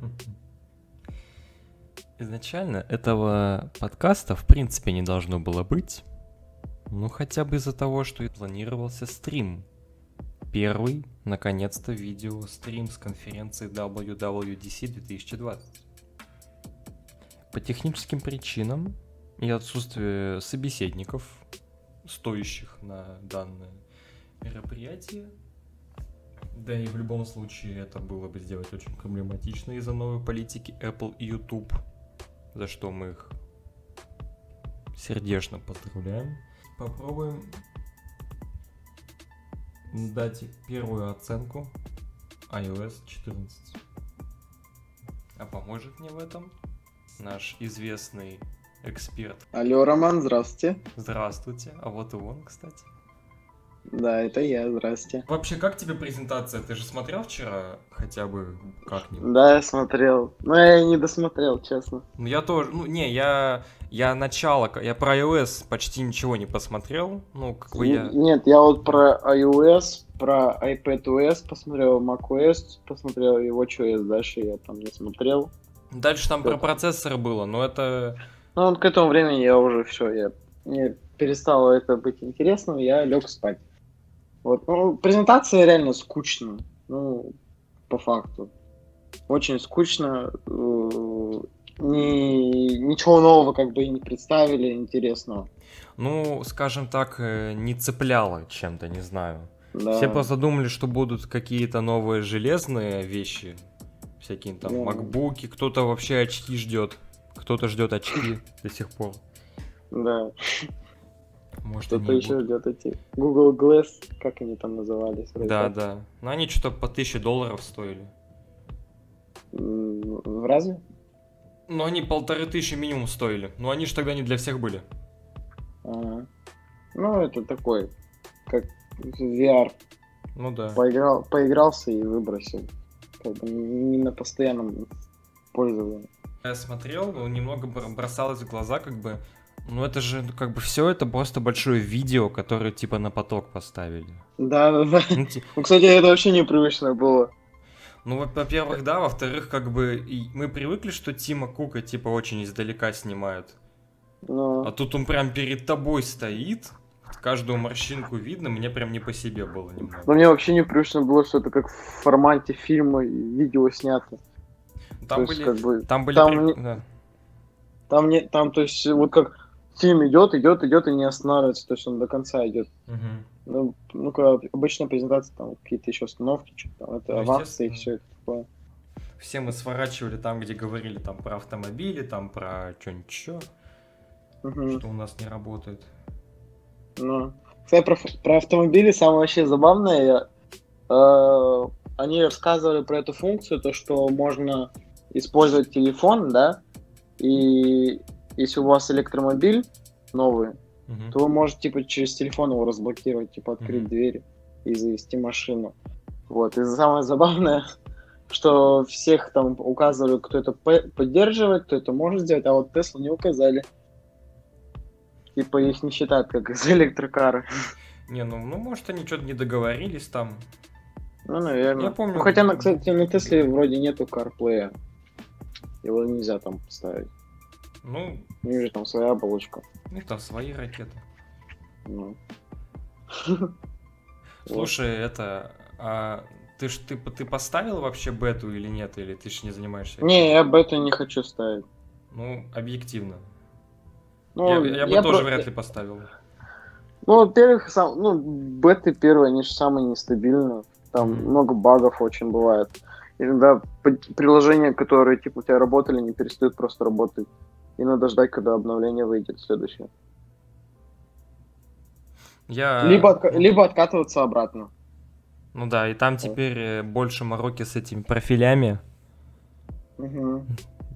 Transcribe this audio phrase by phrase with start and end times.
[2.18, 6.02] Изначально этого подкаста в принципе не должно было быть.
[6.90, 9.64] Ну хотя бы из-за того, что планировался стрим.
[10.52, 15.80] Первый, наконец-то, видео стрим с конференции WWDC 2020.
[17.52, 18.94] По техническим причинам
[19.38, 21.28] и отсутствию собеседников,
[22.06, 23.72] стоящих на данное
[24.40, 25.28] мероприятие,
[26.56, 31.14] да и в любом случае это было бы сделать очень проблематично из-за новой политики Apple
[31.18, 31.72] и YouTube,
[32.54, 33.30] за что мы их
[34.96, 36.36] сердечно поздравляем.
[36.78, 37.42] Попробуем
[39.92, 41.70] дать первую оценку
[42.50, 43.76] iOS 14.
[45.38, 46.50] А поможет мне в этом
[47.18, 48.38] наш известный
[48.82, 49.36] эксперт.
[49.52, 50.80] Алло, Роман, здравствуйте.
[50.96, 51.74] Здравствуйте.
[51.80, 52.84] А вот и он, кстати.
[53.92, 55.24] Да, это я, здрасте.
[55.28, 56.62] Вообще, как тебе презентация?
[56.62, 59.32] Ты же смотрел вчера хотя бы как-нибудь?
[59.32, 60.34] Да, я смотрел.
[60.40, 62.02] Но я не досмотрел, честно.
[62.18, 67.22] Ну, я тоже, ну, не, я, я начало, я про iOS почти ничего не посмотрел,
[67.34, 68.08] ну, как бы я...
[68.12, 74.78] Нет, я вот про iOS, про iPadOS посмотрел, macOS посмотрел, и WatchOS дальше я там
[74.80, 75.50] не смотрел.
[75.92, 78.16] Дальше там про процессоры было, но это...
[78.54, 80.32] Ну, вот к этому времени я уже все, я
[80.66, 83.58] мне перестало это быть интересным, я лег спать.
[84.46, 87.32] Вот, ну, презентация реально скучная, ну,
[87.88, 88.48] по факту.
[89.26, 90.30] Очень скучно.
[90.46, 91.40] Э,
[91.80, 95.48] ни, ничего нового как бы и не представили, интересного.
[95.96, 99.48] Ну, скажем так, э, не цепляло чем-то, не знаю.
[99.74, 99.96] Да.
[99.96, 103.56] Все просто думали, что будут какие-то новые железные вещи,
[104.20, 104.78] всякие там да.
[104.78, 106.98] макбуки, кто-то вообще очки ждет,
[107.34, 109.12] кто-то ждет очки до сих пор.
[109.90, 110.30] Да.
[111.66, 113.86] Может, Кто-то еще ждет эти Google Glass,
[114.20, 115.30] как они там назывались?
[115.32, 116.04] Да, да.
[116.22, 118.06] Но они что-то по 1000 долларов стоили.
[119.52, 120.80] Разве?
[121.68, 123.50] Ну, они полторы тысячи минимум стоили.
[123.58, 124.80] Но они же тогда не для всех были.
[125.82, 126.26] Ага.
[126.94, 127.90] Ну, это такой,
[128.46, 128.64] как
[129.00, 129.72] VR.
[130.36, 130.68] Ну да.
[130.68, 132.62] Поиграл, поигрался и выбросил.
[133.22, 134.86] Как бы не на постоянном
[135.52, 136.08] пользовании.
[136.44, 139.18] Я смотрел, ну, немного бросалось в глаза, как бы
[139.68, 143.48] ну это же, ну, как бы все это просто большое видео, которое типа на поток
[143.48, 144.06] поставили.
[144.38, 145.00] Да, да, да.
[145.10, 147.30] Ну, ну кстати, это вообще непривычно было.
[148.04, 153.56] Ну, во-первых, да, во-вторых, как бы мы привыкли, что Тима Кука типа очень издалека снимают.
[154.22, 154.62] Но...
[154.62, 156.70] А тут он прям перед тобой стоит,
[157.20, 160.02] каждую морщинку видно, мне прям не по себе было немного.
[160.06, 164.18] Но мне вообще непривычно было, что это как в формате фильма и видео снято.
[165.08, 166.62] Там то были, есть, как бы, там были, там, при...
[166.62, 166.80] да.
[167.88, 169.45] там не, там, то есть, вот как
[169.78, 172.68] фильм идет, идет, идет и не останавливается, то есть он до конца идет.
[172.86, 172.96] Угу.
[173.46, 177.70] Ну, ну когда обычная презентация, там какие-то еще остановки, что там, это ну, авансы и
[177.70, 178.46] все это такое.
[179.18, 183.38] Все мы сворачивали там, где говорили там про автомобили, там про что-нибудь еще,
[184.42, 184.78] угу.
[184.78, 185.82] что у нас не работает.
[186.98, 187.32] Ну,
[187.64, 190.28] кстати, про, про автомобили самое вообще забавное,
[190.88, 191.66] э,
[191.96, 194.70] они рассказывали про эту функцию, то, что можно
[195.12, 196.60] использовать телефон, да,
[197.18, 198.00] и
[198.36, 199.64] если у вас электромобиль
[200.12, 200.50] новый,
[200.88, 201.12] uh-huh.
[201.12, 203.88] то вы можете типа через телефон его разблокировать, типа открыть uh-huh.
[203.88, 204.24] двери
[204.64, 205.74] и завести машину.
[206.28, 206.58] Вот.
[206.58, 207.64] И самое забавное,
[208.30, 213.10] что всех там указывали, кто это поддерживает, кто это может сделать, а вот Теслу не
[213.10, 213.62] указали.
[215.34, 217.44] Типа их не считают как из электрокара.
[218.08, 220.34] Не, ну, ну может они что-то не договорились там.
[221.26, 221.86] Ну, наверное.
[221.86, 222.14] Я помню.
[222.14, 224.74] Ну, хотя, на, кстати, на Тесле вроде нету CarPlay.
[225.82, 227.08] Его нельзя там поставить.
[227.86, 228.18] Ну...
[228.42, 229.62] У них же там своя оболочка.
[229.90, 231.00] У них там свои ракеты.
[231.86, 232.16] Ну.
[234.46, 235.52] Слушай, это...
[235.78, 236.24] А
[236.58, 238.98] ты ж ты, ты поставил вообще бету или нет?
[238.98, 240.04] Или ты ж не занимаешься?
[240.04, 241.64] Не, я бету не хочу ставить.
[242.10, 243.16] Ну, объективно.
[244.34, 245.26] Ну, я, я бы я тоже про...
[245.26, 246.00] вряд ли поставил.
[247.06, 250.62] Ну, во-первых, сам, ну, беты первые, они же самые нестабильные.
[250.90, 251.28] Там mm-hmm.
[251.28, 252.68] много багов очень бывает.
[253.18, 253.62] И тогда
[254.16, 257.28] приложения, которые типа у тебя работали, не перестают просто работать.
[257.78, 259.88] И надо ждать, когда обновление выйдет следующее.
[262.48, 262.84] Я...
[262.84, 263.30] Либо, отка...
[263.30, 264.70] либо откатываться обратно.
[265.52, 268.78] Ну да, и там теперь э, больше мороки с этими профилями.
[269.98, 270.44] Угу.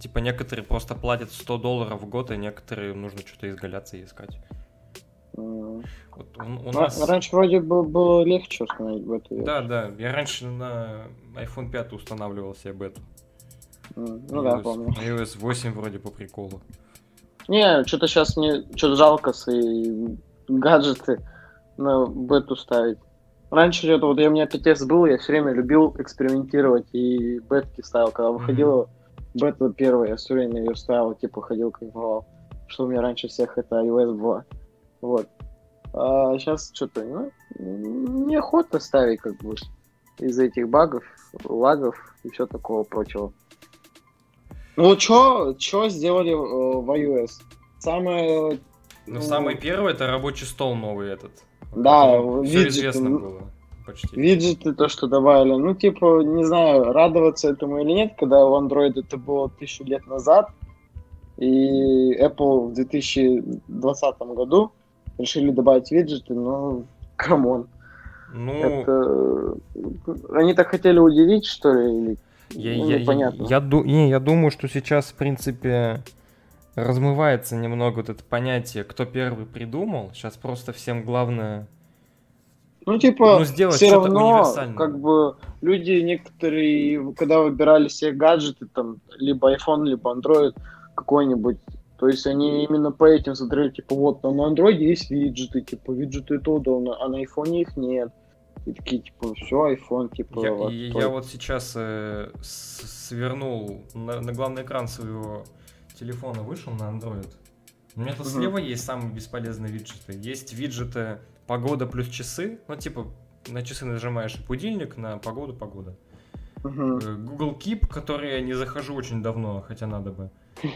[0.01, 4.39] Типа некоторые просто платят 100 долларов в год, а некоторые нужно что-то изгаляться и искать.
[5.37, 5.85] Mm.
[6.17, 7.07] Вот у, у нас...
[7.09, 9.43] Раньше вроде бы было легче установить бету.
[9.45, 9.91] Да, да.
[9.99, 13.01] Я раньше на iPhone 5 устанавливал себе бету.
[13.97, 14.89] Ну да, помню.
[14.89, 16.61] iOS 8 вроде по приколу.
[17.49, 20.17] Не, что-то сейчас мне что-то жалко свои
[20.49, 21.21] гаджеты
[21.77, 22.99] на бету ставить.
[23.51, 27.81] раньше это вот я, у меня 5S был, я все время любил экспериментировать и бетки
[27.83, 28.89] ставил, когда выходила
[29.35, 32.27] бета первая, я все время ее ставил, типа ходил кайфовал.
[32.69, 34.45] Что у меня раньше всех это iOS 2.
[35.01, 35.29] Вот.
[35.93, 39.55] А сейчас что-то, ну, неохота ставить, как бы,
[40.19, 41.03] из-за этих багов,
[41.45, 43.33] лагов и все такого прочего.
[44.81, 47.31] Ну что сделали э, в iOS?
[47.79, 48.59] Самое...
[49.07, 51.33] Ну, ну, самый первый это рабочий стол новый этот.
[51.75, 53.43] Да, ну, все известно было.
[53.87, 54.09] Почти.
[54.13, 55.55] Виджеты то, что добавили.
[55.55, 60.07] Ну, типа, не знаю, радоваться этому или нет, когда в Android это было тысячу лет
[60.07, 60.51] назад,
[61.39, 64.73] и Apple в 2020 году
[65.19, 66.85] решили добавить виджеты, но
[67.17, 67.69] come on.
[68.33, 69.57] Ну, это...
[70.35, 71.97] Они так хотели удивить, что ли?
[71.97, 72.19] Или...
[72.53, 73.47] Я, ну, я, непонятно.
[73.49, 76.03] Я, я, не, я думаю, что сейчас, в принципе,
[76.75, 80.11] размывается немного вот это понятие, кто первый придумал.
[80.15, 81.67] Сейчас просто всем главное...
[82.87, 84.43] Ну, типа, ну, сделать все равно,
[84.75, 90.55] как бы, люди некоторые, когда выбирали себе гаджеты, там, либо iPhone, либо Android
[90.95, 91.59] какой-нибудь,
[91.99, 96.37] то есть они именно по этим смотрели, типа, вот, на Android есть виджеты, типа, виджеты
[96.37, 98.11] это удобно, а на iPhone их нет.
[98.67, 100.45] И такие, типа, все, iPhone, типа...
[100.45, 105.45] Я, вот, я, вот сейчас э, свернул на, на главный экран своего
[105.99, 107.29] телефона, вышел на Android.
[107.97, 108.37] У меня тут угу.
[108.37, 110.13] слева есть самые бесполезные виджеты.
[110.13, 112.61] Есть виджеты погода плюс часы.
[112.69, 113.07] Ну, типа,
[113.49, 115.97] на часы нажимаешь будильник, на погоду погода.
[116.63, 117.01] Угу.
[117.27, 120.31] Google Keep, который я не захожу очень давно, хотя надо бы.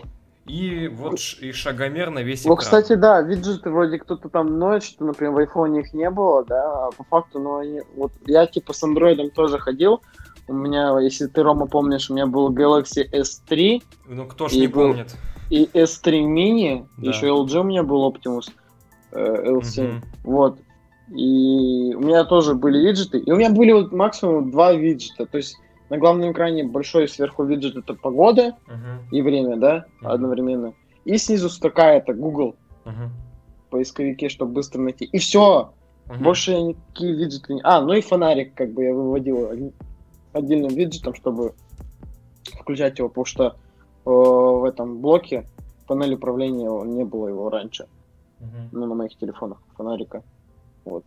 [0.47, 2.51] И вот и шагомер на весь экран.
[2.51, 6.45] Ну, кстати, да, виджеты вроде кто-то там ноет, что, например, в айфоне их не было,
[6.45, 7.81] да, а по факту, ну, они...
[7.97, 10.03] Вот я, типа, с андроидом тоже ходил,
[10.47, 13.83] у меня, если ты, Рома, помнишь, у меня был Galaxy S3.
[14.09, 15.15] Ну, кто ж не был, помнит.
[15.51, 17.11] И S3 mini, да.
[17.11, 18.51] еще LG у меня был Optimus
[19.13, 19.99] э, L7.
[19.99, 20.07] Угу.
[20.25, 20.59] Вот.
[21.11, 23.19] И у меня тоже были виджеты.
[23.19, 25.27] И у меня были вот максимум два виджета.
[25.27, 25.57] То есть
[25.91, 29.11] на главном экране большой сверху виджет это погода uh-huh.
[29.13, 30.09] и время, да, uh-huh.
[30.09, 30.75] одновременно.
[31.05, 32.57] И снизу строка это Google.
[32.85, 33.09] Uh-huh.
[33.71, 35.05] Поисковики, чтобы быстро найти.
[35.05, 35.73] И все.
[36.07, 36.23] Uh-huh.
[36.23, 37.61] Больше никакие виджеты не...
[37.63, 39.73] А, ну и фонарик, как бы я выводил
[40.33, 41.55] отдельным виджетом, чтобы
[42.61, 43.51] включать его, потому что э,
[44.05, 45.47] в этом блоке
[45.87, 47.87] панель управления не было его раньше.
[48.41, 48.69] Uh-huh.
[48.73, 50.23] Ну, на моих телефонах фонарика.
[50.85, 51.05] Вот.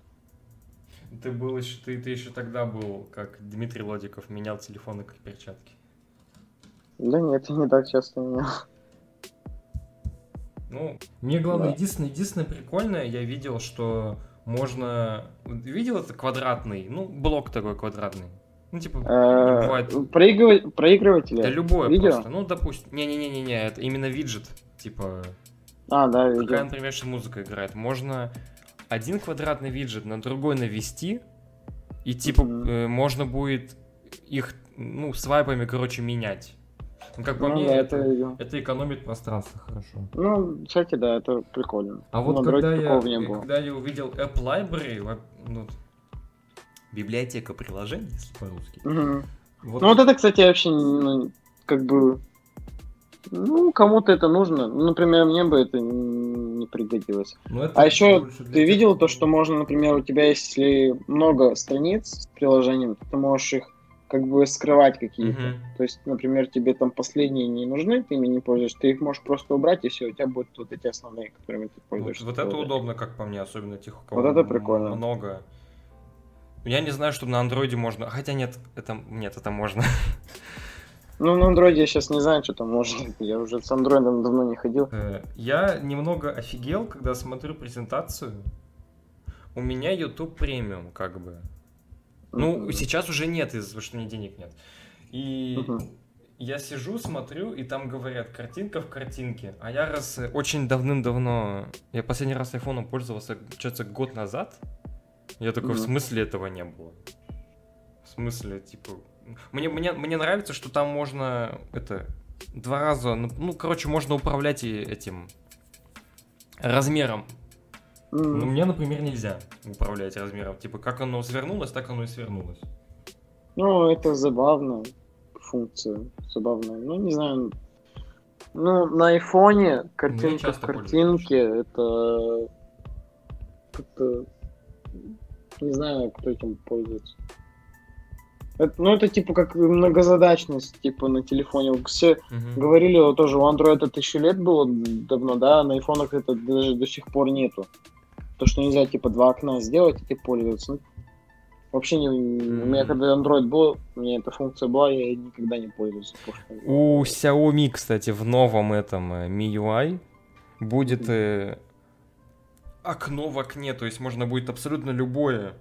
[1.21, 5.73] Ты был еще, ты, ты еще тогда был, как Дмитрий Лодиков, менял телефоны как перчатки.
[6.97, 8.47] Да нет, я не так часто менял.
[10.69, 11.73] Ну, мне главное, да.
[11.75, 15.25] единственное, единственное прикольное, я видел, что можно...
[15.45, 16.87] Видел это квадратный?
[16.89, 18.27] Ну, блок такой квадратный.
[18.71, 20.11] Ну, типа, э, бывает...
[20.11, 21.41] Проигрывать, проигрыватель?
[21.41, 22.11] Да любое видео?
[22.11, 22.29] просто.
[22.29, 22.93] Ну, допустим.
[22.93, 24.43] Не-не-не-не, это именно виджет.
[24.77, 25.23] Типа...
[25.89, 26.47] А, да, видео.
[26.47, 27.75] Какая, например, музыка играет.
[27.75, 28.31] Можно
[28.89, 31.21] один квадратный виджет на другой навести,
[32.05, 32.69] и типа mm-hmm.
[32.69, 33.75] э, можно будет
[34.27, 36.55] их, ну, свайпами, короче, менять.
[37.17, 40.07] Ну, как по ну, мне, да, это, это, это экономит пространство хорошо.
[40.13, 42.01] Ну, кстати, да, это прикольно.
[42.11, 45.67] А вот когда я, когда я увидел App Library, ну,
[46.93, 48.81] библиотека приложений, если по-русски.
[48.85, 49.25] Угу.
[49.63, 49.81] Вот.
[49.81, 51.31] Ну, вот это, кстати, вообще, ну,
[51.65, 52.19] как бы,
[53.31, 54.67] ну, кому-то это нужно.
[54.67, 55.79] Ну, например, мне бы это
[56.57, 57.35] не пригодилось.
[57.49, 62.27] Ну, а еще ты видел то, что можно, например, у тебя если много страниц с
[62.27, 63.73] приложением, то ты можешь их
[64.07, 65.41] как бы скрывать какие-то.
[65.41, 69.01] uh То есть, например, тебе там последние не нужны, ты ими не пользуешься, ты их
[69.01, 72.25] можешь просто убрать, и все, у тебя будут вот эти основные, которыми ты пользуешься.
[72.25, 74.95] Вот, вот это удобно, как по мне, особенно тех, у кого вот это прикольно.
[74.95, 75.43] много.
[76.65, 78.09] Я не знаю, что на андроиде можно.
[78.09, 79.83] Хотя нет, это нет, это можно.
[81.19, 83.13] Ну, на андроиде я сейчас не знаю, что там можно.
[83.19, 84.87] Я уже с андроидом давно не ходил.
[84.91, 88.43] Э, я немного офигел, когда смотрю презентацию.
[89.55, 91.41] У меня YouTube премиум, как бы.
[92.31, 94.53] Ну, сейчас уже нет, из-за того, что у меня денег нет.
[95.11, 95.57] И
[96.37, 99.55] я сижу, смотрю, и там говорят картинка в картинке.
[99.59, 104.59] А я раз э, очень давным-давно, я последний раз айфоном пользовался, что-то год назад.
[105.39, 106.93] Я такой, в смысле этого не было?
[108.03, 108.91] В смысле, типа,
[109.51, 112.05] мне, мне, мне нравится, что там можно это
[112.53, 115.27] два раза, ну, ну короче, можно управлять и этим
[116.59, 117.25] размером.
[118.11, 118.23] Mm.
[118.23, 120.57] Но мне, например, нельзя управлять размером.
[120.57, 122.59] Типа, как оно свернулось, так оно и свернулось.
[123.55, 124.83] Ну, это забавно.
[125.33, 126.77] Функция забавная.
[126.77, 127.51] Ну, не знаю.
[128.53, 132.47] Ну, на айфоне картинка в картинке это...
[133.77, 134.25] это...
[135.59, 137.15] Не знаю, кто этим пользуется.
[138.57, 141.79] Это, ну, это типа как многозадачность, типа на телефоне.
[141.85, 142.59] Все uh-huh.
[142.59, 146.75] говорили, тоже у Android это тысячу лет было давно, да, а на айфонах это даже
[146.75, 147.67] до сих пор нету.
[148.37, 150.73] То, что нельзя типа два окна сделать и ты пользоваться.
[150.73, 150.79] Ну,
[151.71, 155.67] Вообще не, у меня когда Android был, у меня эта функция была, я никогда не
[155.67, 156.15] пользовался.
[156.65, 159.99] У Xiaomi, кстати, в новом этом э, MIUI
[160.61, 161.59] будет э,
[162.83, 165.55] окно в окне, то есть можно будет абсолютно любое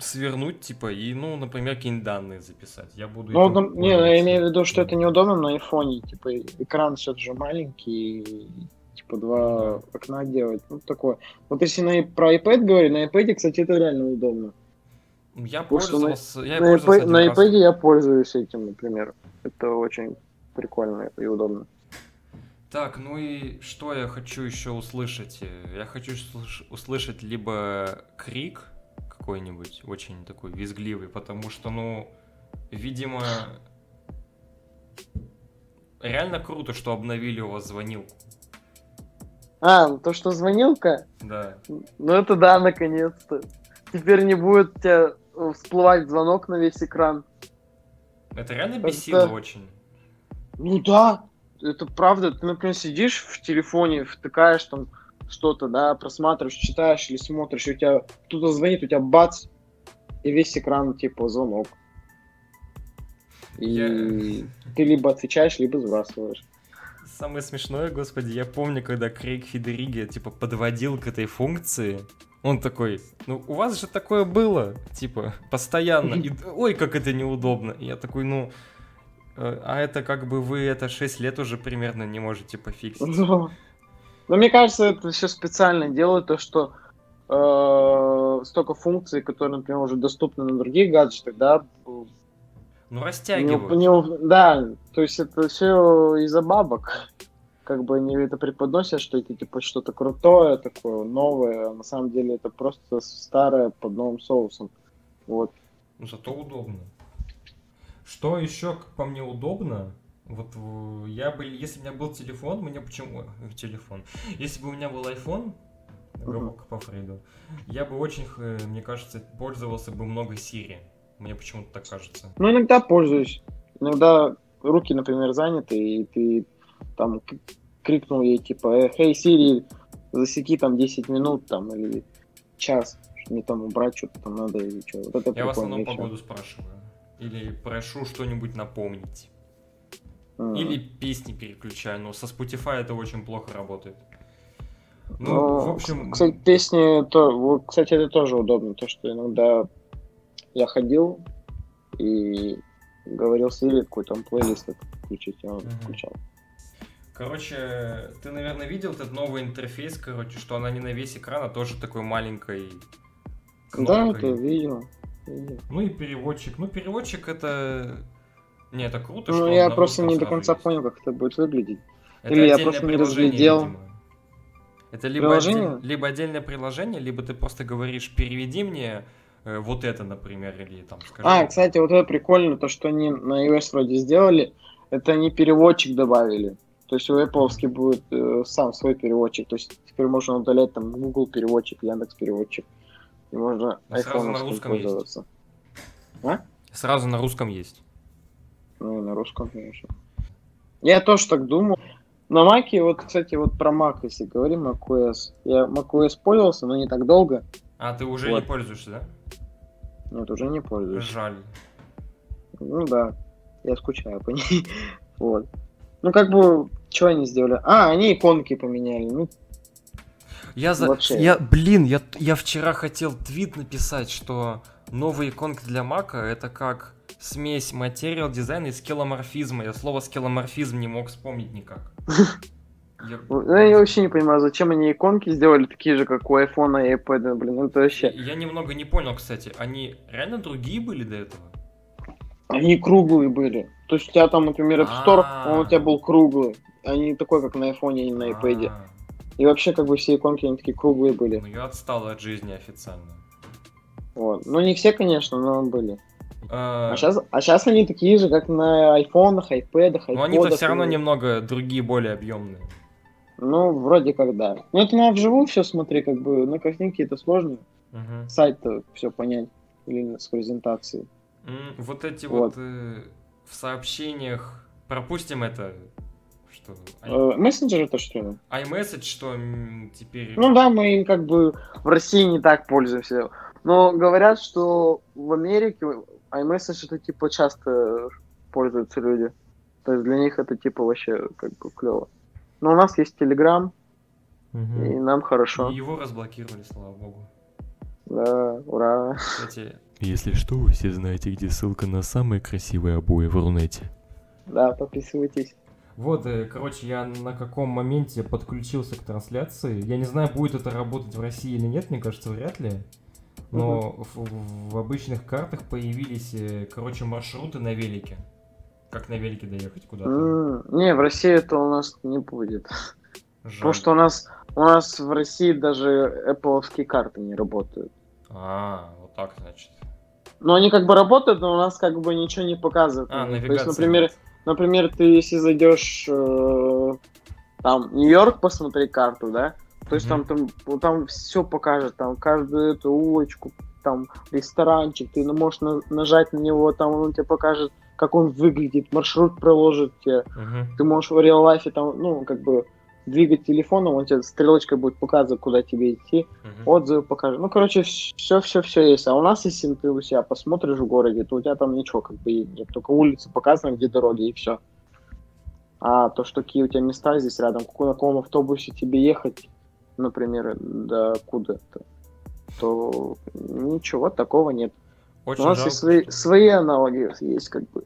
[0.00, 2.90] свернуть, типа, и, ну, например, какие-нибудь данные записать.
[2.96, 6.38] Я буду Ну, там- не, я имею в виду, что это неудобно на айфоне, типа
[6.38, 8.48] экран все же маленький, и,
[8.94, 11.16] типа два окна делать, ну такое.
[11.48, 14.52] Вот если на, про iPad говорить, на iPad, кстати, это реально удобно.
[15.36, 19.14] Я что на- пользовался, я на пользовался iPad, на iPad я пользуюсь этим, например.
[19.42, 20.16] Это очень
[20.54, 21.66] прикольно и удобно.
[22.70, 25.40] Так, ну и что я хочу еще услышать?
[25.76, 28.69] Я хочу услыш- услышать либо крик
[29.20, 32.08] какой-нибудь, очень такой визгливый, потому что, ну,
[32.70, 33.22] видимо,
[36.00, 38.08] реально круто, что обновили у вас звонилку.
[39.60, 41.58] А, ну то, что звонилка, Да.
[41.98, 43.42] ну это да, наконец-то.
[43.92, 47.24] Теперь не будет у тебя э, всплывать звонок на весь экран.
[48.34, 49.68] Это реально Это- бесило очень.
[50.56, 51.24] Ну да,
[51.60, 52.32] это правда.
[52.32, 54.88] Ты, например, сидишь в телефоне, втыкаешь там
[55.30, 59.46] что-то, да, просматриваешь, читаешь или смотришь, и у тебя кто-то звонит, у тебя бац,
[60.24, 61.68] и весь экран типа звонок.
[63.58, 66.42] И Я- ты либо отвечаешь, либо сбрасываешь.
[67.06, 72.00] Самое смешное, господи, я помню, когда Крейг Федериги, типа, подводил к этой функции,
[72.42, 77.72] он такой, ну, у вас же такое было, типа, постоянно, и, ой, как это неудобно.
[77.72, 78.50] И я такой, ну,
[79.36, 83.06] э, а это как бы вы это 6 лет уже примерно не можете пофиксить.
[84.30, 86.72] Ну, Но мне кажется, это все специально делают, то что
[87.28, 92.06] э, столько функций, которые, например, уже доступны на других гаджетах, да, Ну,
[92.90, 93.76] Не- растягивают.
[93.76, 97.10] не- да, то есть это все из-за бабок.
[97.64, 102.10] Как бы они это преподносят, что это типа что-то крутое, такое новое, а на самом
[102.10, 104.70] деле это просто старое под новым соусом.
[105.26, 105.50] Вот.
[105.98, 106.78] Ну, зато удобно.
[108.04, 109.90] Что еще, как по мне, удобно?
[110.30, 114.04] Вот э, я бы, если у меня был телефон, мне почему э, телефон?
[114.38, 115.52] Если бы у меня был iPhone,
[116.14, 117.20] грубо по Фрейду,
[117.66, 120.78] я бы очень, э, мне кажется, пользовался бы много Siri.
[121.18, 122.28] Мне почему-то так кажется.
[122.38, 123.42] Ну, иногда пользуюсь.
[123.80, 126.46] Иногда руки, например, заняты, и ты
[126.96, 127.20] там
[127.82, 129.64] крикнул ей, типа, «Э, «Хей, Сири,
[130.12, 132.04] засеки там 10 минут, там, или
[132.56, 135.02] час, мне там убрать что-то там надо, или что».
[135.12, 135.96] Вот это Я в основном всё.
[135.96, 136.70] погоду спрашиваю.
[137.18, 139.30] Или прошу что-нибудь напомнить.
[140.56, 143.96] Или песни переключаю, но со Spotify это очень плохо работает.
[145.18, 146.10] Ну, Ну, в общем...
[146.12, 149.64] Кстати, песни, то, кстати, это тоже удобно, то, что иногда
[150.54, 151.20] я ходил
[151.98, 152.58] и
[153.06, 154.68] говорил Сири какой-то там плейлист
[155.04, 155.70] включить, я он Мгм.
[155.82, 156.12] включал.
[157.12, 161.48] Короче, ты, наверное, видел этот новый интерфейс, короче, что она не на весь экран, а
[161.50, 162.70] тоже такой маленькой
[163.76, 164.30] Да, кнопкой.
[164.30, 164.84] это видел.
[165.26, 165.58] видел.
[165.70, 166.56] Ну и переводчик.
[166.56, 167.98] Ну, переводчик это...
[168.72, 170.62] Не, это круто, Ну, я просто не до конца есть.
[170.62, 171.78] понял, как это будет выглядеть.
[172.22, 173.58] Это Или я просто не разглядел.
[173.64, 173.80] видимо.
[174.92, 175.68] Это либо, Приложение?
[175.76, 179.04] отдель- либо отдельное приложение, либо ты просто говоришь, переведи мне
[179.44, 181.26] э, вот это, например, или там скажи.
[181.28, 184.52] А, кстати, вот это прикольно, то, что они на iOS вроде сделали,
[184.90, 186.56] это они переводчик добавили.
[186.88, 189.46] То есть у Apple будет э, сам свой переводчик.
[189.48, 192.64] То есть теперь можно удалять там Google переводчик, Яндекс переводчик.
[193.30, 194.82] И можно Ну, сразу на русском есть.
[194.84, 195.24] пользоваться.
[196.72, 197.80] Сразу на русском есть.
[198.80, 199.88] Ну и на русском, конечно.
[200.82, 201.78] Я тоже так думал.
[202.28, 205.32] На Маке, вот, кстати, вот про Mac, если говорим, macOS.
[205.44, 207.44] Я macOS пользовался, но не так долго.
[207.78, 208.40] А, ты уже Вот.
[208.40, 209.02] не пользуешься, да?
[210.10, 211.04] Нет, уже не пользуюсь.
[211.04, 211.34] Жаль.
[212.58, 213.14] Ну да,
[213.64, 214.66] я скучаю по ней.
[215.18, 215.46] Вот.
[216.00, 217.60] Ну как бы, что они сделали?
[217.62, 219.04] А, они иконки поменяли.
[219.04, 219.28] Ну,
[220.54, 220.86] Я за...
[220.86, 221.22] Вообще.
[221.22, 226.94] Я, блин, я, я вчера хотел твит написать, что новые иконки для Мака это как
[227.20, 229.64] смесь материал дизайна и скеломорфизма.
[229.64, 231.92] Я слово скеломорфизм не мог вспомнить никак.
[233.08, 236.86] Я- ну, я вообще не понимаю, зачем они иконки сделали такие же, как у iPhone
[236.86, 238.12] и iPad, блин, это вообще...
[238.14, 241.40] Я немного не понял, кстати, они реально другие были до этого?
[242.48, 243.70] Они круглые были.
[243.88, 245.50] То есть у тебя там, например, App Store, А.
[245.50, 246.56] он у тебя был круглый.
[246.84, 248.66] А не такой, как на iPhone и на iPad.
[248.66, 248.86] А,
[249.38, 251.38] И вообще, как бы все иконки, они такие круглые были.
[251.38, 253.16] Ну я отстал от жизни официально.
[254.14, 254.44] Вот.
[254.44, 255.96] Ну не все, конечно, но были.
[256.48, 260.56] А, А сейчас, а сейчас они такие же, как на айфонах, айпэдах, Но они-то айподах
[260.56, 262.58] все равно и- немного другие, более объемные.
[263.38, 264.56] Ну, вроде как да.
[264.72, 267.56] Ну, это надо вживую все смотри, как бы на картинке это сложно.
[267.92, 268.28] Мгм.
[268.28, 269.48] Сайт-то все понять.
[269.86, 271.06] Или с презентацией.
[271.46, 272.54] М, Вот эти Вот.
[272.54, 273.02] вот э,
[273.46, 275.72] в сообщениях пропустим это,
[276.52, 278.36] что ай- Э, мессенджеры то что ли?
[278.50, 279.34] iMessage, что
[279.98, 280.34] теперь...
[280.36, 283.30] Ну да, мы им как бы в России не так пользуемся.
[283.64, 285.86] Но говорят, что в Америке
[286.32, 288.08] iMessage это типа часто
[288.52, 289.32] пользуются люди.
[289.84, 292.08] То есть для них это типа вообще как бы клево.
[292.60, 293.70] Но у нас есть Telegram,
[294.52, 294.84] Мгм.
[294.84, 295.70] и нам хорошо.
[295.70, 297.28] И его разблокировали, слава богу.
[298.06, 299.14] Да, ура.
[299.14, 303.90] Кстати, если что, вы все знаете, где ссылка на самые красивые обои в Рунете.
[304.46, 305.54] Да, подписывайтесь.
[305.96, 309.80] Вот, э, короче, я на каком моменте подключился к трансляции.
[309.84, 312.70] Я не знаю, будет это работать в России или нет, мне кажется, вряд ли.
[313.50, 318.16] Но в, в обычных картах появились, э, короче, маршруты на велике.
[318.90, 320.64] Как на велике доехать куда-то.
[320.68, 322.68] Не, в России это у нас не будет.
[323.44, 323.54] Жаль.
[323.54, 327.92] Потому что у нас у нас в России даже Apple карты не работают.
[328.28, 329.70] А, вот так, значит.
[330.40, 333.10] Но они как бы работают, но у нас как бы ничего не показывают.
[333.12, 333.68] А, То есть, навигация.
[333.68, 334.10] например,
[334.46, 336.92] например, ты если зайдешь э,
[337.62, 339.54] там Нью-Йорк посмотри карту, да,
[339.90, 340.24] то есть Мгм.
[340.24, 343.50] там там ну, там все покажет, там каждую эту улочку,
[343.82, 348.92] там ресторанчик, ты можешь на- нажать на него, там он тебе покажет, как он выглядит,
[348.92, 350.76] маршрут проложит тебе, Мгм.
[350.78, 352.64] ты можешь в реал-лайфе там, ну, как бы
[353.04, 356.62] двигать телефоном, он тебе стрелочкой будет показывать, куда тебе идти, Мгм.
[356.66, 357.40] отзывы покажет.
[357.40, 359.08] Ну, короче, все-все-все есть.
[359.08, 362.00] А у нас, если ты у себя посмотришь в городе, то у тебя там ничего
[362.00, 362.68] как бы нет.
[362.72, 364.60] Только улицы показаны, где дороги, и все.
[365.80, 369.48] А то, что какие у тебя места здесь рядом, на каком автобусе тебе ехать,
[369.96, 371.80] например, да куда-то,
[372.58, 374.72] то ничего такого нет.
[375.24, 377.84] Очень у нас жалко, и свои, что- свои аналоги есть, как бы.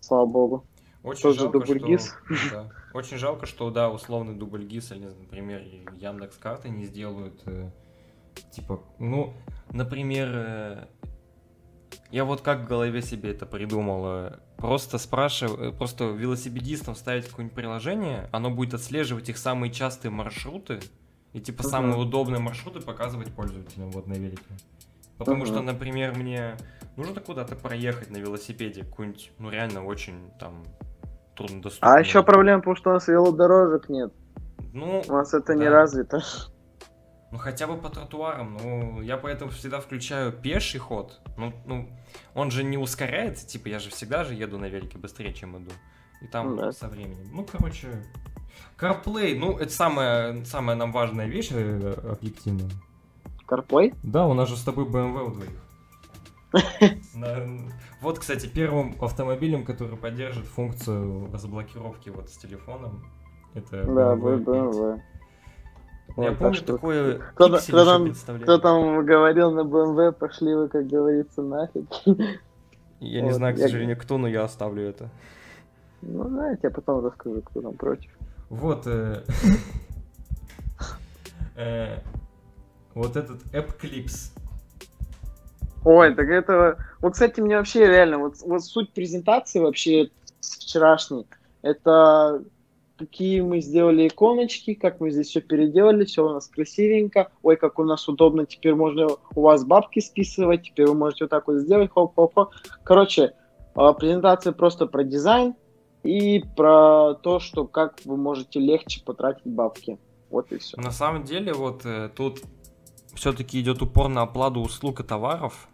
[0.00, 0.64] Слава богу.
[1.02, 2.14] Очень Тоже жалко, дубльгиз.
[2.30, 2.50] что...
[2.52, 2.70] да.
[2.94, 5.62] Очень жалко, что, да, условный дубль ГИС, или, например,
[5.94, 7.70] Яндекс карты не сделают, э,
[8.50, 9.34] типа, ну,
[9.70, 10.86] например, э,
[12.10, 17.54] я вот как в голове себе это придумал, э, просто спрашиваю, просто велосипедистам ставить какое-нибудь
[17.56, 20.80] приложение, оно будет отслеживать их самые частые маршруты,
[21.32, 21.70] и, типа, Мгм.
[21.70, 24.42] самые удобные маршруты показывать пользователям вот на велике.
[25.18, 25.46] Потому Мгм.
[25.46, 26.56] что, например, мне
[26.96, 30.62] нужно куда-то проехать на велосипеде, какую-нибудь, ну, реально очень, там,
[31.34, 31.94] труднодоступную.
[31.96, 34.12] А еще проблема, потому что у нас велодорожек нет.
[34.72, 35.70] Ну, У нас это не Да.
[35.70, 36.22] развито.
[37.36, 38.56] Ну, хотя бы по тротуарам.
[38.62, 41.20] Ну, я поэтому всегда включаю пеший ход.
[41.36, 41.88] Ну, ну,
[42.34, 45.70] он же не ускоряет, типа, я же всегда же еду на велике быстрее, чем иду.
[46.22, 46.72] И там да.
[46.72, 47.28] со временем.
[47.32, 47.88] Ну, короче,
[48.78, 52.70] CarPlay, ну, это самая, самая нам важная вещь, э, объективно.
[53.46, 53.92] Карплей?
[54.02, 55.50] Да, у нас же с тобой BMW у двоих.
[58.00, 63.04] Вот, кстати, первым автомобилем, который поддержит функцию разблокировки вот с телефоном,
[63.54, 64.46] это Да, BMW 5.
[64.46, 65.00] BMW.
[66.16, 70.68] Я Вот, помню что- такое Кто, кто там, кто там говорил на BMW, пошли вы,
[70.68, 71.84] как говорится, нафиг.
[73.00, 75.10] Я не Вот, знаю, к я- сожалению, кто, но я оставлю это.
[76.00, 78.10] Ну, да, я потом расскажу, кто там против.
[78.48, 79.22] Вот, э,
[81.56, 81.98] э,
[82.94, 84.32] вот этот App Clips.
[85.84, 86.78] Ой, так это...
[87.00, 91.26] Вот, кстати, мне вообще реально, вот, вот суть презентации вообще с вчерашней,
[91.62, 92.42] это
[92.96, 97.30] какие мы сделали иконочки, как мы здесь все переделали, все у нас красивенько.
[97.42, 101.30] Ой, как у нас удобно, теперь можно у вас бабки списывать, теперь вы можете вот
[101.30, 102.50] так вот сделать, хоп-хоп-хоп.
[102.82, 103.34] Короче,
[103.74, 105.54] а, презентация просто про дизайн
[106.02, 109.98] и про то, что как вы можете легче потратить бабки.
[110.30, 110.80] Вот и все.
[110.80, 112.42] На самом деле, вот э, тут
[113.14, 115.68] все-таки идет упор на оплату услуг и товаров.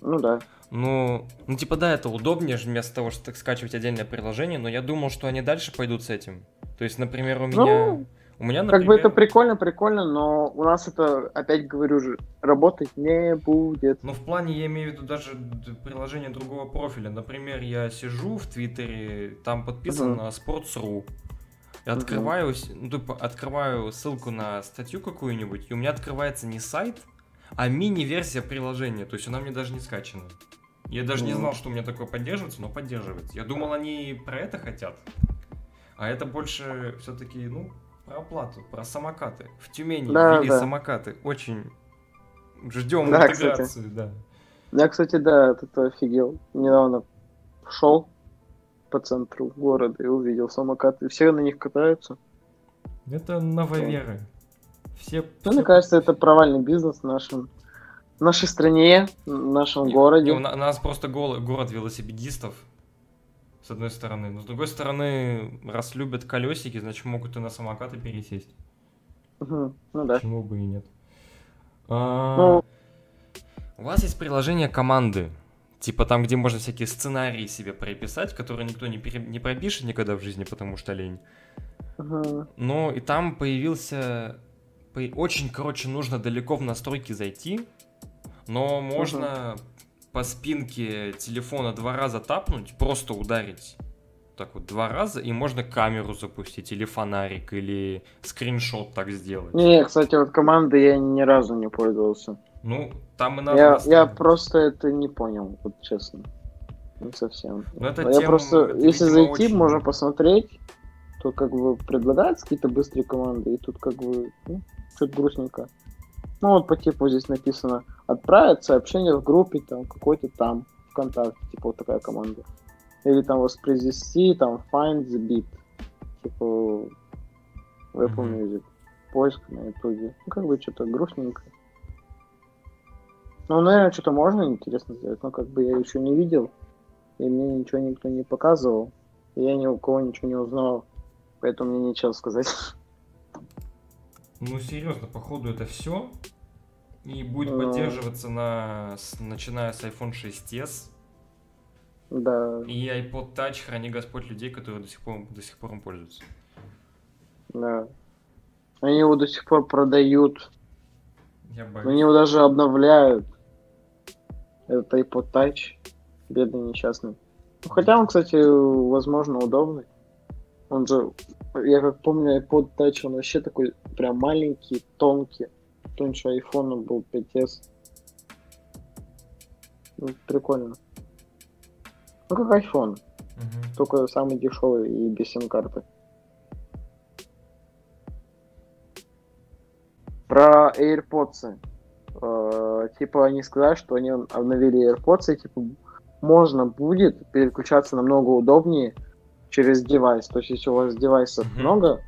[0.00, 0.40] Ну да.
[0.70, 4.82] Ну, ну, типа, да, это удобнее же вместо того, чтобы скачивать отдельное приложение, но я
[4.82, 6.44] думал, что они дальше пойдут с этим.
[6.78, 8.06] То есть, например, у Ну, меня...
[8.38, 12.18] у меня, Как бы это например, прикольно, прикольно, но у нас это, опять говорю же,
[12.40, 13.98] работать не будет.
[14.04, 15.32] Ну, в плане, я имею в виду даже
[15.84, 17.10] приложение другого профиля.
[17.10, 20.16] Например, я сижу в Твиттере, там подписан Мгм.
[20.18, 21.04] на Sports.ru.
[21.86, 21.98] Мгм.
[21.98, 26.98] открываю, ну, типа, открываю ссылку на статью какую-нибудь, и у меня открывается не сайт,
[27.56, 29.04] а мини-версия приложения.
[29.06, 30.24] То есть она мне даже не скачана.
[30.90, 31.40] Я даже не Мгм.
[31.40, 33.36] знал, что у меня такое поддерживается, но поддерживается.
[33.36, 34.96] Я думал, они про это хотят.
[35.96, 37.70] А это больше все-таки, ну,
[38.06, 39.48] про оплату, про самокаты.
[39.60, 40.58] В Тюмени Да, ввели да.
[40.58, 41.16] самокаты.
[41.22, 41.70] Очень
[42.68, 44.10] ждем Да, интеграцию, да.
[44.72, 46.38] Я, кстати, да, от этого офигел.
[46.54, 47.02] Недавно
[47.68, 48.08] шел
[48.90, 51.08] по центру города и увидел самокаты.
[51.08, 52.16] Все на них катаются.
[53.08, 54.20] Это нововеры.
[54.96, 57.48] Все, Ну, все- мне кажется, это провальный бизнес в нашем,
[58.20, 60.26] в нашей стране, в нашем Не, городе.
[60.26, 62.54] не, у на- у нас просто город велосипедистов,
[63.62, 64.30] с одной стороны.
[64.30, 68.54] Но с другой стороны, раз любят колесики, значит могут и на самокаты пересесть.
[69.40, 69.74] Мгм.
[69.94, 70.14] Ну да.
[70.14, 70.84] Почему бы и нет?
[71.88, 72.64] А, Ну,
[73.78, 75.30] У вас есть приложение команды.
[75.78, 80.14] Типа там, где можно всякие сценарии себе прописать, которые никто не, пере- не пропишет никогда
[80.14, 81.18] в жизни, потому что лень.
[81.96, 82.48] мгм.
[82.58, 84.36] Но и там появился...
[84.92, 87.66] по- Очень, короче, нужно далеко в настройки зайти,
[88.50, 89.54] Но можно
[90.10, 93.76] по спинке телефона два раза тапнуть, просто ударить
[94.36, 99.52] так вот два раза, и можно камеру запустить, или фонарик, или скриншот так сделать.
[99.54, 102.38] Не, кстати, вот команды я ни разу не пользовался.
[102.62, 103.58] Ну, там и надо...
[103.58, 106.22] Я, я просто это не понял, вот честно.
[107.00, 107.66] Не совсем.
[107.74, 110.58] Ну, это я тем- просто, это, если видимо, зайти, очень- можно посмотреть,
[111.22, 114.62] то как бы предлагаются какие-то быстрые команды, и тут как бы, ну,
[114.96, 115.68] что-то грустненько.
[116.40, 121.68] Ну вот по типу здесь написано отправить сообщение в группе там какой-то там ВКонтакте, типа
[121.68, 122.42] вот такая команда.
[123.04, 125.46] Или там воспроизвести, там find the beat,
[126.22, 126.44] типа
[127.92, 128.16] в Apple.
[128.16, 128.62] Music.
[129.12, 130.14] Поиск на ютубе.
[130.26, 131.42] Ну как бы что-то грустненько.
[133.48, 136.50] Ну, наверное, что-то можно интересно сделать, но как бы я еще не видел,
[137.18, 138.92] и мне ничего никто не показывал,
[139.34, 140.84] и я ни у кого ничего не узнал,
[141.40, 142.46] поэтому мне нечего сказать.
[144.38, 146.08] Ну, серьезно, походу это все.
[147.04, 147.58] И будет Ну.
[147.64, 150.90] поддерживаться на, с- начиная с iPhone 6s
[152.10, 155.80] Да, и iPod Touch, храни Господь людей, которые до сих пор, до сих пор им
[155.80, 156.22] пользуются.
[157.54, 157.86] да.
[158.82, 160.50] Они его до сих пор продают,
[161.50, 161.86] Я боюсь.
[161.88, 163.24] они его даже обновляют.
[164.68, 165.76] Это iPod Touch,
[166.28, 167.14] бедный несчастный.
[167.64, 169.84] Ну, хотя он, кстати, возможно, удобный.
[170.70, 171.12] Он же,
[171.64, 175.48] я как помню, iPod Touch, он вообще такой прям маленький, тонкий.
[175.96, 177.68] Тоньше айфона был 5s.
[179.98, 180.74] Ну, прикольно.
[182.30, 182.96] Ну, как iPhone,
[183.36, 183.74] Мгм.
[183.76, 185.82] только самый дешевый и без сим-карты.
[190.28, 191.58] Про AirPods.
[192.22, 195.62] Э, типа они сказали, что они обновили AirPods, и типа
[196.22, 198.94] можно будет переключаться намного удобнее
[199.48, 200.26] через девайс.
[200.28, 201.60] То есть, если у вас девайсов Мгм.
[201.60, 202.00] много,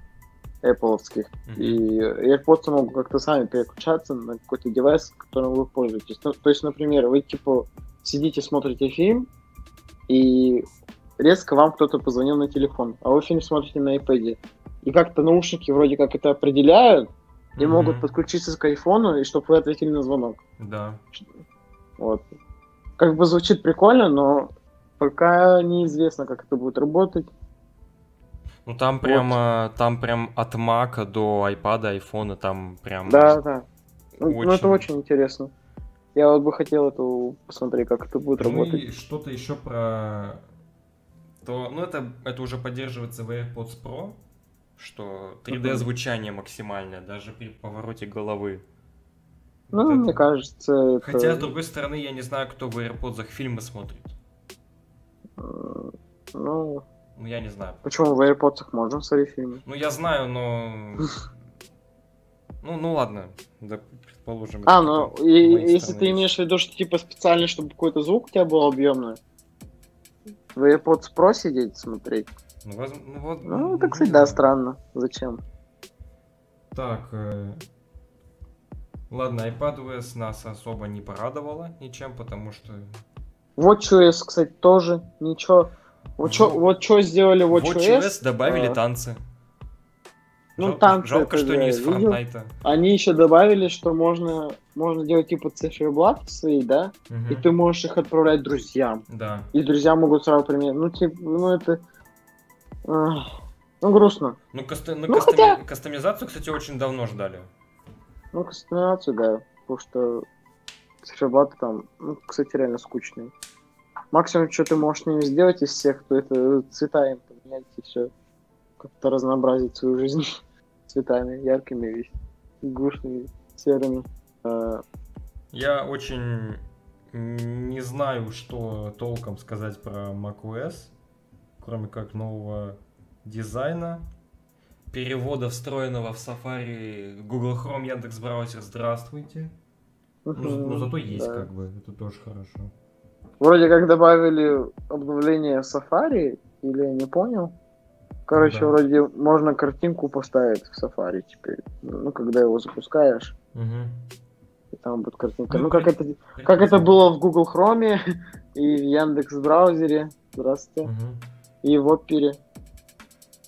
[0.63, 0.99] Apple,
[1.47, 1.61] Мгм.
[1.61, 6.21] и AirPods могут как-то сами переключаться на какой-то девайс, которым вы пользуетесь.
[6.25, 7.67] Ну, то есть, например, вы типа
[8.03, 9.27] сидите, смотрите фильм,
[10.09, 10.65] и
[11.19, 14.39] резко вам кто-то позвонил на телефон, а вы фильм смотрите на iPad.
[14.83, 17.09] И как-то наушники вроде как это определяют,
[17.57, 17.75] и Мгм.
[17.75, 20.37] могут подключиться к айфону, и чтобы вы ответили на звонок.
[20.59, 20.99] Да.
[21.99, 22.23] Вот.
[22.97, 24.51] Как бы звучит прикольно, но
[24.99, 27.27] пока неизвестно, как это будет работать.
[28.65, 33.09] Ну там прямо, там прям от Мака до iPad, айфона, там прям...
[33.11, 33.65] Да, да.
[34.21, 34.69] Ну, ну, это Очень.
[34.69, 35.51] очень интересно.
[36.15, 38.81] Я вот бы хотел это посмотреть, как это будет Ну работать.
[38.83, 40.41] и что-то еще про...
[41.45, 44.13] То, ну это, это уже поддерживается в AirPods Pro,
[44.77, 45.77] что 3D Мгм.
[45.77, 48.63] звучание максимальное, даже при повороте головы.
[49.71, 50.19] Ну, Вот мне это.
[50.19, 51.07] кажется, это...
[51.13, 53.99] Хотя, с другой стороны, я не знаю, кто в AirPods фильмы смотрит.
[55.37, 55.93] м,
[56.35, 56.85] Ну,
[57.23, 57.77] Ну, я не знаю.
[57.85, 59.63] почему в AirPods можно смотреть фильмы?
[59.65, 60.97] Ну, я знаю, но...
[62.65, 63.29] Ну, ну ладно,
[63.61, 64.63] да, предположим.
[64.67, 68.29] А, ну, и, если ты имеешь в виду, что типа специально, чтобы какой-то звук у
[68.29, 69.17] тебя был объемный,
[70.55, 72.29] в AirPods Pro сидеть смотреть?
[72.65, 74.27] Ну, воз- ну, вот, Ну, ну, так, кстати, не да, знаю.
[74.29, 74.77] странно.
[74.95, 75.41] Зачем?
[76.71, 77.53] Так, э,
[79.11, 82.75] ладно, iPadOS нас особо не порадовала ничем, потому что...
[83.57, 85.71] WatchOS, кстати, тоже ничего.
[86.19, 89.17] Вот что Во- вот чё сделали В WatchOS, WatchOS добавили а, танцы.
[90.59, 92.13] Ну, Жал- танцы Жалко, что не из видел.
[92.13, 92.43] Fortnite.
[92.63, 96.93] они еще добавили, что можно, можно делать типа циферблаты свои, да,
[97.31, 99.03] и ты можешь их отправлять друзьям.
[99.09, 99.43] Да.
[99.55, 100.75] И друзья могут сразу применять.
[100.75, 101.81] Ну, типа, ну это...
[102.87, 103.27] ах,
[103.81, 104.37] Ну, грустно.
[104.53, 107.41] Ну, каста- ну, Ну, кастоми- хотя- кастомизацию, кстати, очень давно ждали.
[108.33, 109.41] Ну, кастомизацию, да.
[109.67, 110.23] Потому что
[111.03, 113.31] циферблаты там, ну, кстати, реально скучные.
[114.13, 118.11] Максимум, что ты можешь ними сделать из всех, то это цвета им поменять и все.
[118.77, 120.25] Как-то разнообразить свою жизнь
[120.87, 122.11] цветами, яркими,
[122.61, 124.05] грустными, серыми.
[125.51, 126.57] Я очень
[127.13, 130.91] не знаю, что толком сказать про macOS,
[131.61, 132.77] кроме как нового
[133.25, 134.01] дизайна,
[134.93, 139.51] перевода встроенного в Safari Google Chrome, Яндекс Браузер, здравствуйте.
[140.27, 141.35] Ну, ну, зато есть да.
[141.35, 142.71] как бы, это тоже хорошо.
[143.43, 147.51] Вроде как добавили обновление Safari, или я не понял.
[148.25, 148.67] Короче, Да.
[148.69, 151.59] вроде можно картинку поставить в Safari теперь.
[151.83, 153.89] Ну, когда его запускаешь, Мгм.
[154.71, 155.59] и там будет картинка.
[155.59, 156.05] Ну, Ну, как это,
[156.45, 157.99] как это было в Google Chrome
[158.55, 160.09] и в Яндекс браузере.
[160.35, 160.89] Здравствуйте.
[160.89, 161.17] Мгм.
[161.65, 162.35] И в Опере.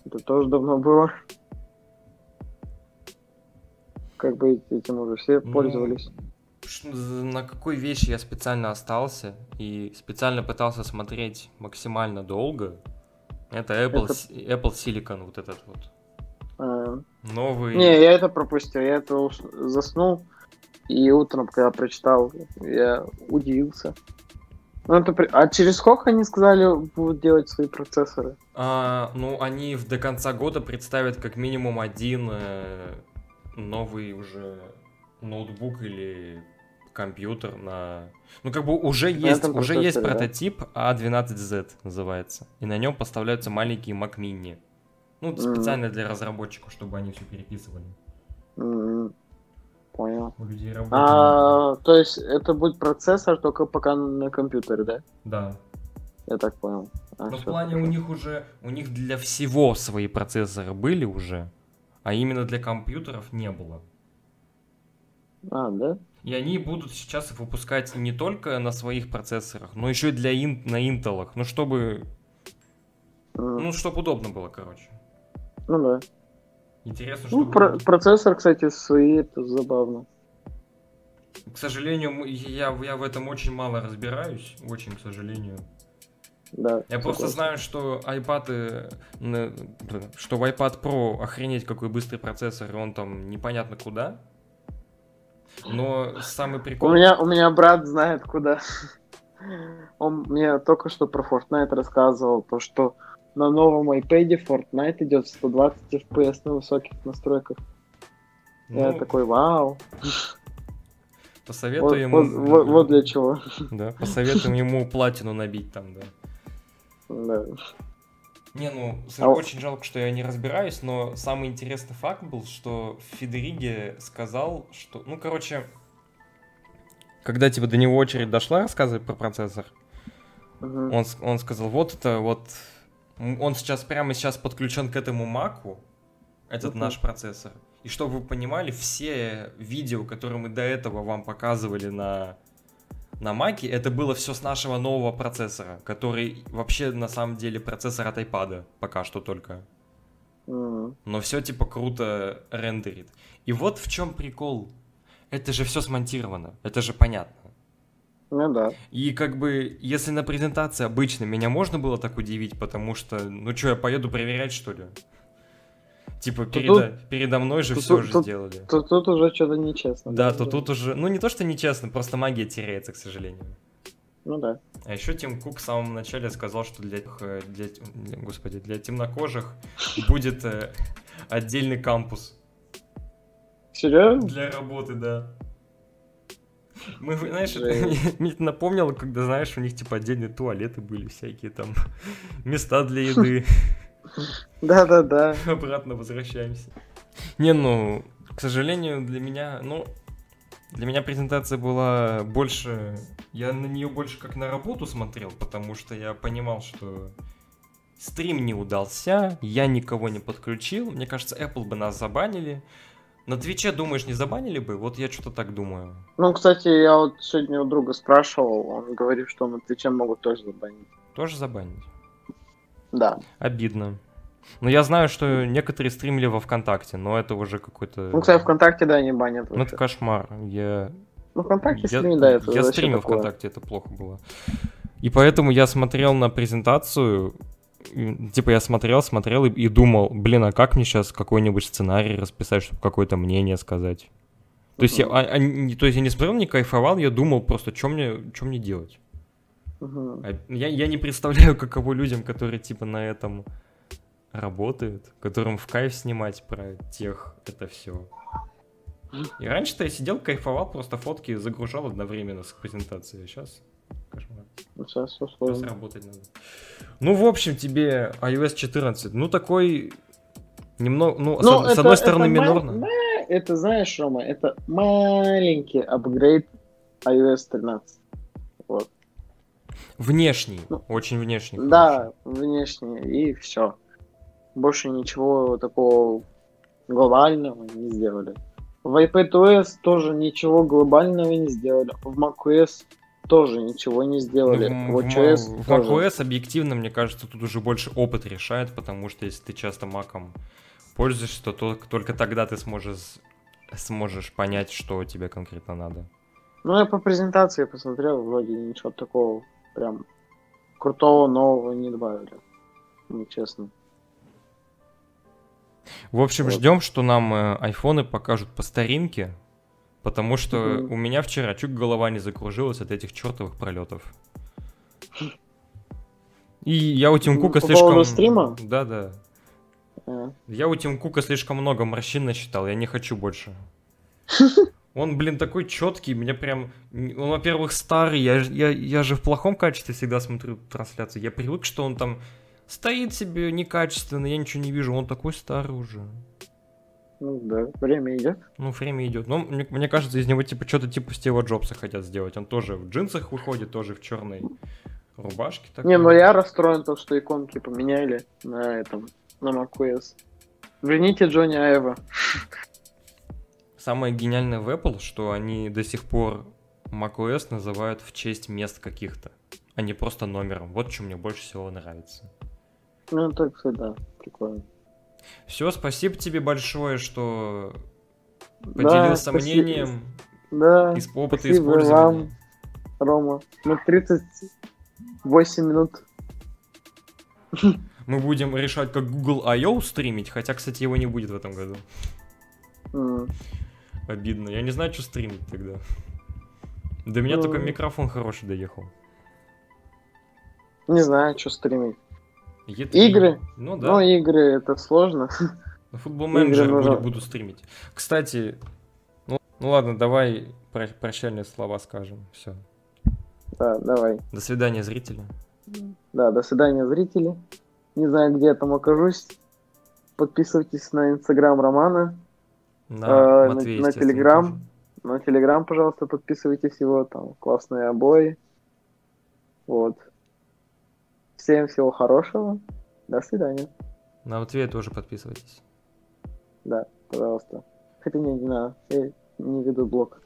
[0.06, 1.12] Это тоже давно было.
[4.16, 6.10] Как бы этим уже все Ну, пользовались.
[6.92, 12.76] На какой вещи я специально остался и специально пытался смотреть максимально долго,
[13.50, 15.78] это Apple, Это- Apple Silicon, вот этот вот
[16.58, 17.74] А, новый.
[17.76, 20.24] Не, я это пропустил, я это ус- заснул.
[20.88, 23.94] И утром, когда прочитал, я удивился.
[24.86, 25.28] Ну, это при...
[25.32, 28.36] А через сколько они сказали будут делать свои процессоры?
[28.54, 32.94] А, ну, они до конца года представят как минимум один э,
[33.56, 34.60] новый уже
[35.22, 36.44] ноутбук или
[36.94, 38.08] компьютер на...
[38.42, 40.08] Ну, как бы уже есть, уже есть процессоре, да?
[40.10, 42.46] прототип А12Z называется.
[42.60, 44.56] И на нем поставляются маленькие Mac Mini.
[45.20, 47.84] Ну, специально для разработчиков, чтобы они все переписывали.
[48.56, 49.12] М,
[49.92, 50.34] Понял.
[50.38, 54.98] У людей А, то есть это будет процессор только пока на компьютере, да?
[55.24, 55.56] Да.
[56.26, 56.88] Я так понял.
[57.16, 57.90] А, Но в всё, плане у хорошо.
[57.92, 61.48] них уже, у них для всего свои процессоры были уже,
[62.02, 63.82] а именно для компьютеров не было.
[65.50, 65.98] А, да?
[66.24, 70.32] И они будут сейчас их выпускать не только на своих процессорах, но еще и для
[70.32, 71.36] ин- на интелах.
[71.36, 72.04] Ну, чтобы,
[73.34, 74.88] ну, чтобы удобно было, короче.
[75.68, 76.00] Ну да.
[76.84, 77.84] Интересно, Ну, что про- будет.
[77.84, 80.06] процессор, кстати, свои, это забавно.
[81.52, 85.58] К сожалению, я, я в этом очень мало разбираюсь, очень, к сожалению.
[86.52, 86.84] Да.
[86.88, 88.88] Я просто знаю, что iPad,
[89.20, 89.50] э,
[90.16, 94.20] что в iPad Pro охренеть какой быстрый процессор, и он там непонятно куда.
[95.66, 96.90] Но самый прикол...
[96.90, 98.60] У меня, у меня брат знает куда.
[99.98, 102.96] Он мне только что про Fortnite рассказывал, то что
[103.34, 107.58] на новом iPad Fortnite идет 120 FPS на высоких настройках.
[108.68, 109.76] Я ну, такой, вау.
[111.46, 112.22] посоветую Вот, ему...
[112.22, 113.38] вот- вот- вот для чего.
[113.70, 116.00] Да, посоветуем ему платину набить там, да.
[117.08, 117.44] Да.
[118.54, 123.00] Не, ну, А очень жалко, что я не разбираюсь, но самый интересный факт был, что
[123.18, 125.66] Федериги сказал, что, ну, короче,
[127.24, 129.66] когда типа до него очередь дошла рассказывать про процессор,
[130.60, 130.92] Мгм.
[130.92, 132.48] он, он сказал, вот это вот,
[133.18, 135.80] он сейчас прямо сейчас подключен к этому маку,
[136.48, 136.80] этот Мгм.
[136.80, 137.52] наш процессор.
[137.82, 142.36] И чтобы вы понимали, все видео, которые мы до этого вам показывали на
[143.20, 148.06] на маке, это было все с нашего нового процессора, который вообще на самом деле процессор
[148.06, 149.64] от iPad пока что только.
[150.46, 153.08] Но все типа круто рендерит.
[153.46, 154.70] И вот в чем прикол.
[155.30, 157.50] Это же все смонтировано, это же понятно.
[158.30, 158.72] Ну да.
[158.90, 163.56] И как бы, если на презентации обычно меня можно было так удивить, потому что, ну
[163.56, 164.84] что, я поеду проверять, что ли?
[166.24, 168.62] Типа, тут- передо, передо мной же тут- все уже тут- сделали.
[168.68, 170.12] То тут уже что-то нечестно.
[170.12, 173.44] Да, то тут уже, ну не то, что нечестно, просто магия теряется, к сожалению.
[174.24, 174.58] Ну да.
[174.86, 178.78] А еще Тим Кук в самом начале сказал, что для, э, для, для- господи, для
[178.78, 179.52] темнокожих
[180.08, 180.72] будет э,
[181.28, 182.34] отдельный кампус
[183.72, 184.26] Серьезно?
[184.26, 185.34] для работы, да.
[187.00, 191.74] Мы, знаешь, это мне напомнило, когда, знаешь, у них типа отдельные туалеты были всякие там,
[192.44, 193.44] места для еды.
[194.62, 195.36] Да-да-да.
[195.46, 196.70] Обратно возвращаемся.
[197.38, 199.86] Не, ну, к сожалению, для меня, ну,
[200.72, 202.98] для меня презентация была больше...
[203.32, 207.10] Я на нее больше как на работу смотрел, потому что я понимал, что
[207.98, 210.90] стрим не удался, я никого не подключил.
[210.90, 212.62] Мне кажется, Apple бы нас забанили.
[213.26, 214.76] На Твиче, думаешь, не забанили бы?
[214.76, 215.96] Вот я что-то так думаю.
[216.18, 220.44] Ну, кстати, я вот сегодня у друга спрашивал, он говорит, что на Твиче могут тоже
[220.44, 220.88] забанить.
[221.14, 221.82] Тоже забанить.
[222.98, 223.18] Да.
[223.38, 223.94] Обидно.
[224.60, 228.10] Но я знаю, что некоторые стримили во ВКонтакте, но это уже какой-то...
[228.12, 230.28] Ну, кстати, ВКонтакте, да, не банят Ну, это кошмар.
[230.44, 230.90] Я
[231.34, 233.18] Ну, ВКонтакте Я, стрим, да, это я стримил такое.
[233.18, 234.18] ВКонтакте, это плохо было.
[235.00, 237.34] И поэтому я смотрел на презентацию,
[238.32, 242.62] типа я смотрел, смотрел и, и думал, блин, а как мне сейчас какой-нибудь сценарий расписать,
[242.62, 244.10] чтобы какое-то мнение сказать?
[244.76, 247.40] То есть, я, а- а не- то есть я не смотрел, не кайфовал, я думал
[247.42, 248.98] просто, что мне, что мне делать?
[250.24, 253.44] А Я, я не представляю, каково людям, которые типа на этом
[254.32, 258.08] работают, которым в кайф снимать про тех это все.
[259.38, 263.62] И раньше-то я сидел, кайфовал, просто фотки загружал одновременно с презентацией, а сейчас
[264.10, 264.44] кошмар.
[264.74, 266.18] Ну, Сейчас Сейчас работать надо.
[266.98, 269.92] Ну, в общем, тебе iOS 14, ну, такой
[270.80, 272.72] немного, ну, с, Ну, с это- одной стороны, это ма- минорно.
[272.72, 272.88] ма-
[273.28, 276.48] Это, знаешь, Рома, это маленький апгрейд
[277.06, 278.00] iOS 13.
[279.98, 281.58] Внешний, Ну, очень внешний.
[281.58, 281.70] хороший.
[281.70, 283.74] Да, внешне, и все.
[284.54, 286.22] Больше ничего такого
[286.88, 288.34] глобального не сделали.
[288.82, 291.90] В iPadOS тоже ничего глобального не сделали.
[292.02, 292.84] В macOS
[293.28, 294.68] тоже ничего не сделали.
[294.68, 295.90] Ну, в WatchOS в тоже.
[295.90, 300.32] macOS объективно, мне кажется, тут уже больше опыт решает, потому что если ты часто маком
[300.96, 303.16] пользуешься, то только, только тогда ты сможешь,
[303.74, 306.04] сможешь понять, что тебе конкретно надо.
[306.62, 309.42] Ну, я по презентации посмотрел, вроде ничего такого
[309.74, 310.06] прям
[310.78, 312.32] крутого, нового не добавили.
[313.08, 313.68] Ну, честно.
[316.12, 316.54] В общем, Вот.
[316.54, 319.34] ждем, что нам э, айфоны покажут по старинке,
[320.04, 320.92] Потому что Мгм.
[320.92, 324.02] у меня вчера чуть голова не закружилась от этих чертовых пролетов.
[326.62, 328.04] И я у Тим Кука по слишком...
[328.04, 328.54] стрима?
[328.60, 329.12] Да, да.
[330.06, 330.30] А.
[330.46, 333.54] Я у Тим Кука слишком много морщин насчитал, я не хочу больше.
[334.94, 336.72] Он, блин, такой четкий, мне прям...
[336.92, 341.20] Он, во-первых, старый, я, я, я же в плохом качестве всегда смотрю трансляции.
[341.20, 342.20] Я привык, что он там
[342.68, 346.02] стоит себе некачественно, я ничего не вижу, он такой старый уже.
[347.18, 348.38] Ну да, время идет.
[348.58, 349.26] Ну, время идет.
[349.26, 352.36] Но мне, мне кажется, из него типа что-то типа Стива Джобса хотят сделать.
[352.36, 354.42] Он тоже в джинсах выходит, тоже в черной
[355.16, 355.68] рубашке.
[355.68, 355.96] Не, такой.
[355.98, 359.06] ну я расстроен, то, что иконки поменяли на этом,
[359.40, 360.14] на macOS.
[360.82, 361.96] Верните Джонни Айва.
[363.84, 366.46] Самое гениальное в Apple, что они до сих пор
[366.86, 369.30] macOS называют в честь мест каких-то,
[369.74, 370.72] а не просто номером.
[370.72, 372.24] Вот что мне больше всего нравится.
[373.10, 373.94] Ну, так всегда.
[374.20, 374.62] Прикольно.
[375.46, 377.74] Все, спасибо тебе большое, что
[378.60, 379.62] Да, поделился спасибо.
[379.62, 380.00] мнением
[380.50, 382.20] Да, из опыта спасибо использования.
[382.20, 382.30] вам,
[383.00, 383.40] Рома.
[383.66, 386.02] Мы 38 минут.
[388.06, 389.78] Мы будем решать, как Google I.O.
[389.82, 391.76] стримить, хотя, кстати, его не будет в этом году.
[392.94, 393.28] М,
[394.08, 394.48] Обидно.
[394.50, 395.74] Я не знаю, что стримить тогда.
[397.06, 397.42] До меня Ну.
[397.42, 398.84] только микрофон хороший доехал.
[400.88, 401.96] Не знаю, что стримить.
[402.66, 402.90] E3.
[402.92, 403.40] Игры?
[403.56, 403.88] Ну да.
[403.92, 405.28] Но игры это сложно.
[405.92, 407.62] На Футбол менеджер буду, буду стримить.
[407.94, 408.58] Кстати,
[409.26, 412.26] ну, ну ладно, давай про- прощальные слова скажем.
[412.32, 412.54] Все.
[413.58, 414.18] Да, давай.
[414.32, 415.22] До свидания, зрители.
[416.12, 417.34] Да, до свидания, зрители.
[417.94, 419.26] Не знаю, где я там окажусь.
[420.16, 422.16] Подписывайтесь на инстаграм Романа,
[422.88, 424.44] На, Э, на- на Телеграм.
[424.44, 424.60] тоже.
[425.02, 428.38] на телеграм, пожалуйста, подписывайтесь его, там классные обои.
[429.66, 429.98] Вот.
[431.36, 432.58] Всем всего хорошего.
[433.08, 433.68] До свидания.
[434.24, 435.62] На Матвея тоже подписывайтесь.
[436.64, 437.62] Да, пожалуйста.
[438.00, 438.74] Хотя не, не надо.
[438.88, 440.20] Я не веду блог.